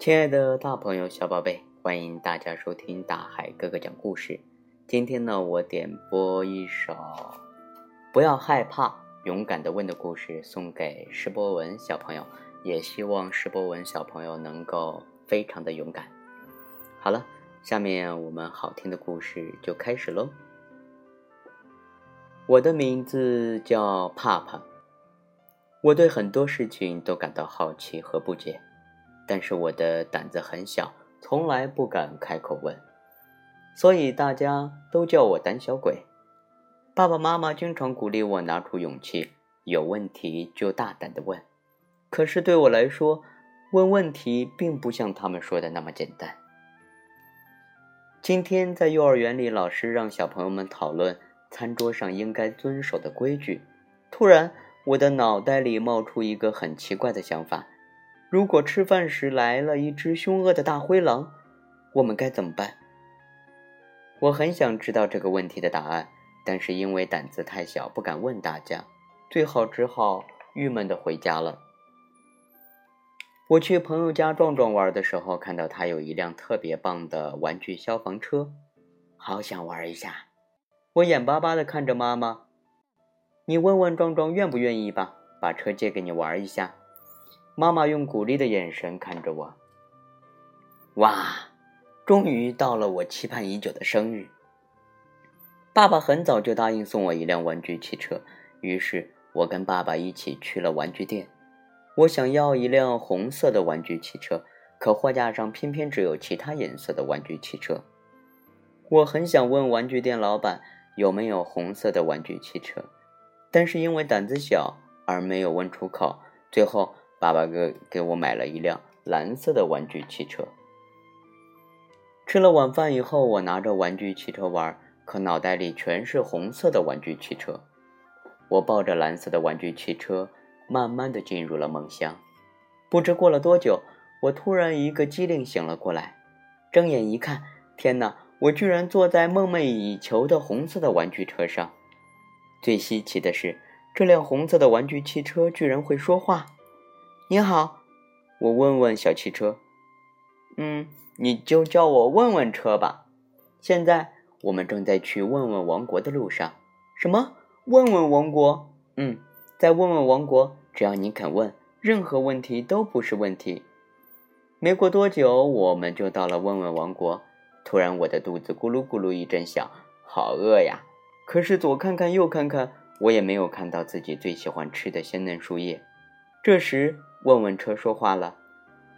[0.00, 4.40] 亲爱的大朋友、小宝贝，欢迎大家收听大海哥哥讲故事。
[4.86, 6.94] 今天呢，我点播一首
[8.10, 8.94] 《不要害怕，
[9.24, 12.24] 勇敢的问》的故事，送给施博文小朋友。
[12.64, 16.06] 也希望施博文小朋友能够非常的勇敢。
[16.98, 17.26] 好了，
[17.62, 20.30] 下面我们好听的故事就开始喽。
[22.46, 24.62] 我的名字叫帕帕，
[25.82, 28.58] 我对很多事情都感到好奇和不解。
[29.30, 32.76] 但是我的胆子很小，从来不敢开口问，
[33.76, 36.04] 所以大家都叫我胆小鬼。
[36.96, 39.30] 爸爸妈妈经常鼓励我拿出勇气，
[39.62, 41.40] 有问题就大胆的问。
[42.10, 43.22] 可是对我来说，
[43.72, 46.34] 问问题并不像他们说的那么简单。
[48.20, 51.16] 今天在幼儿园里，老师让小朋友们讨论
[51.52, 53.62] 餐桌上应该遵守的规矩。
[54.10, 54.52] 突然，
[54.86, 57.68] 我的脑袋里冒出一个很奇怪的想法。
[58.30, 61.32] 如果吃饭时来了一只凶恶的大灰狼，
[61.94, 62.74] 我们该怎么办？
[64.20, 66.06] 我很想知道这个问题的答案，
[66.46, 68.84] 但是因为胆子太小，不敢问大家，
[69.32, 71.58] 最后只好郁闷的回家了。
[73.48, 78.52] 我去朋友家壮壮玩的时候，看到他有一辆特别棒的玩具消防车，
[79.16, 80.26] 好想玩一下。
[80.92, 82.42] 我眼巴巴的看着妈妈
[83.46, 86.76] ：“你问问壮壮愿不愿意吧，把车借给你玩一下。”
[87.60, 89.54] 妈妈用鼓励的眼神看着我。
[90.94, 91.26] 哇，
[92.06, 94.28] 终于到了我期盼已久的生日。
[95.74, 98.22] 爸爸很早就答应送我一辆玩具汽车，
[98.62, 101.28] 于是我跟爸爸一起去了玩具店。
[101.98, 104.42] 我想要一辆红色的玩具汽车，
[104.78, 107.84] 可货架上偏偏只有其他颜色的玩具汽车。
[108.88, 110.62] 我很想问玩具店老板
[110.96, 112.86] 有没有红色的玩具汽车，
[113.50, 116.20] 但是因为胆子小而没有问出口。
[116.50, 116.94] 最后。
[117.20, 120.48] 爸爸给给我买了一辆蓝色的玩具汽车。
[122.26, 127.60] 吃了晚饭以后，我拿着玩具汽车玩，可脑袋里全是红色的玩具汽车。
[128.48, 130.30] 我抱着蓝色的玩具汽车，
[130.68, 132.16] 慢慢的进入了梦乡。
[132.88, 133.82] 不知过了多久，
[134.22, 136.16] 我突然一个机灵醒了过来，
[136.72, 137.42] 睁眼一看，
[137.76, 138.16] 天哪！
[138.40, 141.70] 我居然坐在梦寐以求的红色的玩具车上。
[142.62, 143.60] 最稀奇的是，
[143.94, 146.46] 这辆红色的玩具汽车居然会说话。
[147.32, 147.82] 你好，
[148.40, 149.56] 我问问小汽车，
[150.56, 153.06] 嗯，你就叫我问问车吧。
[153.60, 156.54] 现在我们正在去问问王国的路上。
[156.96, 157.34] 什么？
[157.66, 158.68] 问问王国？
[158.96, 159.16] 嗯，
[159.60, 163.62] 在问问王国，只要你肯问，任何问题都不是问题。
[164.58, 167.22] 没过多久，我们就到了问问王国。
[167.64, 169.70] 突然，我的肚子咕噜咕噜一阵响，
[170.04, 170.80] 好饿呀！
[171.28, 175.80] 可是左看看右看看，我也没有看到自己最喜欢吃的鲜嫩树叶。
[176.42, 178.36] 这时，问问车说话了：“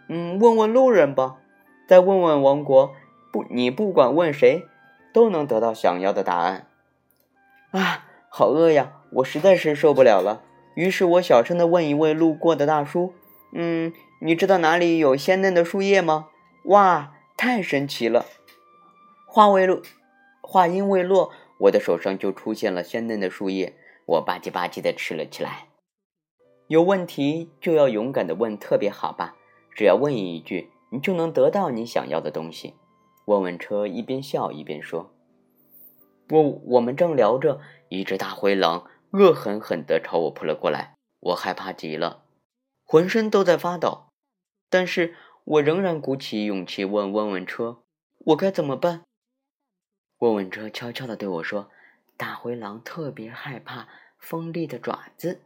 [0.07, 1.35] 嗯，问问路人吧，
[1.89, 2.93] 再问问王国，
[3.33, 4.63] 不，你不管问谁，
[5.13, 6.67] 都能得到想要的答案。”
[7.71, 9.01] 啊，好饿呀！
[9.11, 10.41] 我实在是受不了了。
[10.75, 13.13] 于是我小声的问一位路过的大叔
[13.51, 16.29] ：“嗯，你知道哪里有鲜嫩的树叶吗？”
[16.65, 18.25] 哇，太神奇了！
[19.27, 19.81] 话未落，
[20.39, 23.73] 话音未落，我的手上就出现了鲜嫩的树叶，
[24.05, 25.67] 我吧唧吧唧的吃了起来。
[26.73, 29.35] 有问题就要勇敢的问，特别好吧？
[29.75, 32.73] 只要问一句，你就能得到你想要的东西。
[33.25, 35.13] 问问车一边笑一边说
[36.31, 42.23] ：“我我们正聊着，一只大灰狼恶狠狠地朝我扑了过来，我害怕极了，
[42.83, 44.07] 浑身都在发抖。
[44.71, 45.13] 但是
[45.43, 47.83] 我仍然鼓起勇气问问问车：
[48.17, 49.03] 我该怎么办？”
[50.17, 51.69] 问问车悄悄地对我说
[52.17, 55.41] ：“大灰狼特别害怕锋利的爪子。”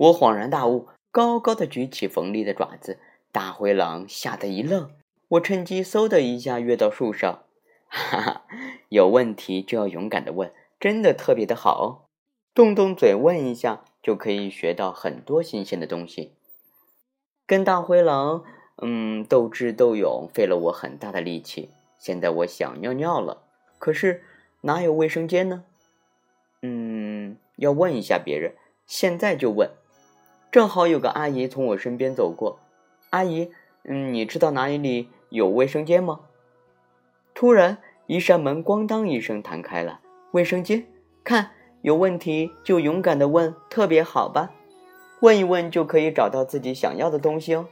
[0.00, 2.98] 我恍然大悟，高高的举起锋利的爪子，
[3.30, 4.90] 大灰狼吓得一愣。
[5.28, 7.42] 我趁机嗖的一下跃到树上，
[7.86, 8.42] 哈哈，
[8.88, 10.50] 有问题就要勇敢的问，
[10.80, 12.08] 真的特别的好哦。
[12.54, 16.32] 动动嘴问一下，就可以学到很多新鲜的东西。
[17.46, 18.42] 跟大灰狼，
[18.80, 21.68] 嗯，斗智斗勇，费了我很大的力气。
[21.98, 23.42] 现在我想尿尿了，
[23.78, 24.22] 可是
[24.62, 25.64] 哪有卫生间呢？
[26.62, 28.54] 嗯，要问一下别人，
[28.86, 29.70] 现在就问。
[30.50, 32.58] 正好有个阿姨从我身边走过，
[33.10, 33.52] 阿姨，
[33.84, 36.22] 嗯，你知道哪里有卫生间吗？
[37.34, 40.00] 突然，一扇门咣当一声弹开了，
[40.32, 40.88] 卫生间，
[41.22, 41.52] 看
[41.82, 44.50] 有问题就勇敢的问，特别好吧？
[45.20, 47.68] 问一问就可以找到自己想要的东西哦。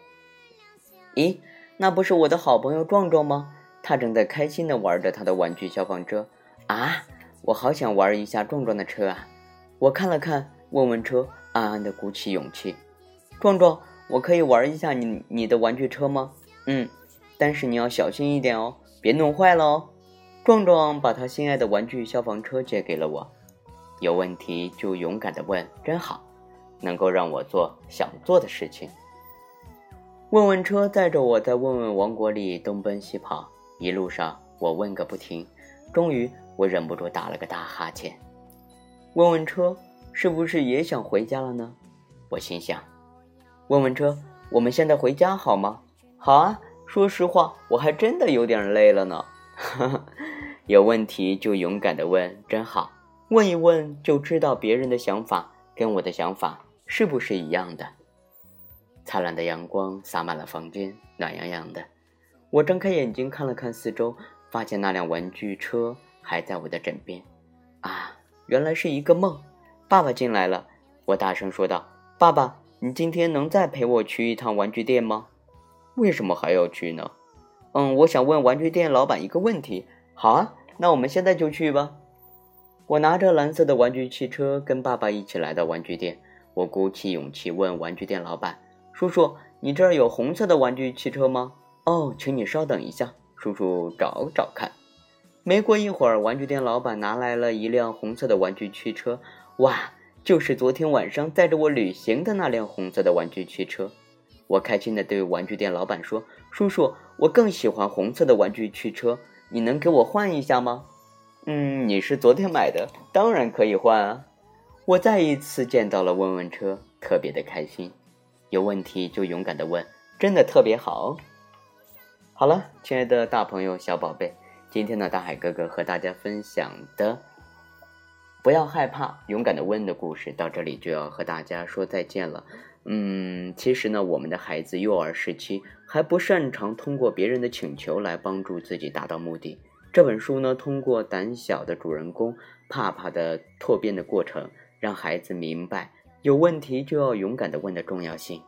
[1.17, 1.39] 咦，
[1.79, 3.53] 那不是我的好朋友壮壮吗？
[3.83, 6.29] 他正在开心的玩着他的玩具消防车
[6.69, 7.05] 啊！
[7.43, 9.27] 我好想玩一下壮壮的车啊！
[9.81, 11.29] 我看了看，问问车。
[11.59, 12.77] 暗暗的鼓起勇气，
[13.41, 16.31] 壮壮，我可以玩一下你你的玩具车吗？
[16.67, 16.89] 嗯，
[17.37, 19.89] 但是你要小心一点哦，别弄坏了哦。
[20.45, 23.29] 壮壮把他心爱的玩具消防车借给了我，
[24.01, 26.23] 有问题就勇敢的问，真好，
[26.81, 28.89] 能够让我做想做的事情。
[30.31, 33.49] 问问车载着我在问问王国里东奔西跑，
[33.81, 35.45] 一路上我问个不停，
[35.93, 38.15] 终于我忍不住打了个大哈欠。
[39.15, 39.77] 问问车
[40.21, 41.73] 是不是也想回家了呢？
[42.29, 42.83] 我心想。
[43.69, 44.19] 问问车，
[44.51, 45.81] 我们现在回家好吗？
[46.17, 46.61] 好啊。
[46.89, 49.25] 说实话，我还真的有点累了呢。
[50.67, 52.91] 有问题就勇敢的问，真好。
[53.29, 57.87] 问一问就知道别人的想法跟我的想法是不是一样的。
[59.05, 61.85] 灿烂的阳光洒满了房间，暖洋洋的。
[62.51, 64.17] 我睁开眼睛看了看四周，
[64.51, 67.23] 发现那辆玩具车还在我的枕边。
[67.83, 68.17] 啊，
[68.47, 69.41] 原来是一个梦。
[69.89, 70.67] 爸爸进来了，
[71.07, 71.87] 我大声说道
[72.19, 75.27] ：“爸爸。”你今天能再陪我去一趟玩具店吗？
[75.97, 77.11] 为什么还要去呢？
[77.73, 79.85] 嗯，我想问玩具店老板一个问题。
[80.15, 81.97] 好啊，那我们现在就去吧。
[82.87, 86.21] 我拿着蓝色的玩具汽车，跟爸爸一起来到玩具店。
[86.55, 88.61] 我鼓起勇气问玩具店老板
[88.95, 91.55] ：“叔叔，你这儿有红色的玩具汽车吗？”
[91.85, 94.71] 哦，请你稍等一下，叔叔找找看。
[95.43, 99.19] 没过一会儿，玩具店老板拿来了一辆红色的玩具汽车。
[99.59, 99.93] 哇！
[100.25, 103.91] 就是昨天晚上载着我旅行的那辆红色的玩具汽车，
[104.47, 106.23] 我开心地对玩具店老板说
[106.53, 109.19] ：“叔叔，我更喜欢红色的玩具汽车，
[109.49, 110.85] 你能给我换一下吗
[111.47, 114.27] ？”“嗯，你是昨天买的，当然可以换啊。”
[114.85, 117.91] 我再一次见到了问问车，特别的开心。
[118.51, 119.87] 有问题就勇敢地问，
[120.19, 121.17] 真的特别好。
[122.35, 124.35] 好了，亲爱的大朋友、小宝贝，
[124.71, 127.19] 今天呢，大海哥哥和大家分享的。
[128.49, 132.43] 不要害怕，勇敢的问的故事到这里就要和大家说再见了。
[132.85, 139.59] 嗯，其实呢，我们的孩子幼儿时期还不擅长通过别人的请求来帮助自己达到目的。
[139.93, 142.35] 这本书呢，通过胆小的主人公
[142.71, 144.49] 怕怕的蜕变的过程，
[144.81, 145.93] 让孩子明白
[146.23, 148.41] 有问题就要勇敢的问的重要性。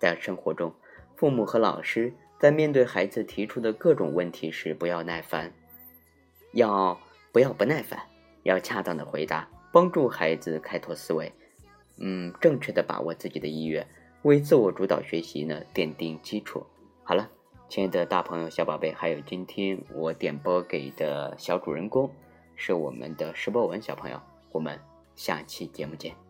[0.00, 0.74] 在生活中，
[1.14, 5.52] 父母和老师在面对孩子提出的各种问题时，不要耐烦，
[6.54, 6.98] 要
[7.30, 8.00] 不要不耐烦？
[8.44, 11.32] 要恰当的回答，帮助孩子开拓思维，
[11.98, 13.84] 嗯，正确的把握自己的意愿，
[14.22, 16.64] 为自我主导学习呢奠定基础。
[17.02, 17.28] 好了，
[17.68, 22.10] 亲爱的大朋友、小宝贝，还有今天我点播给的小主人公，
[22.54, 24.20] 是我们的石博文小朋友。
[24.52, 24.78] 我们
[25.16, 26.23] 下期节目见。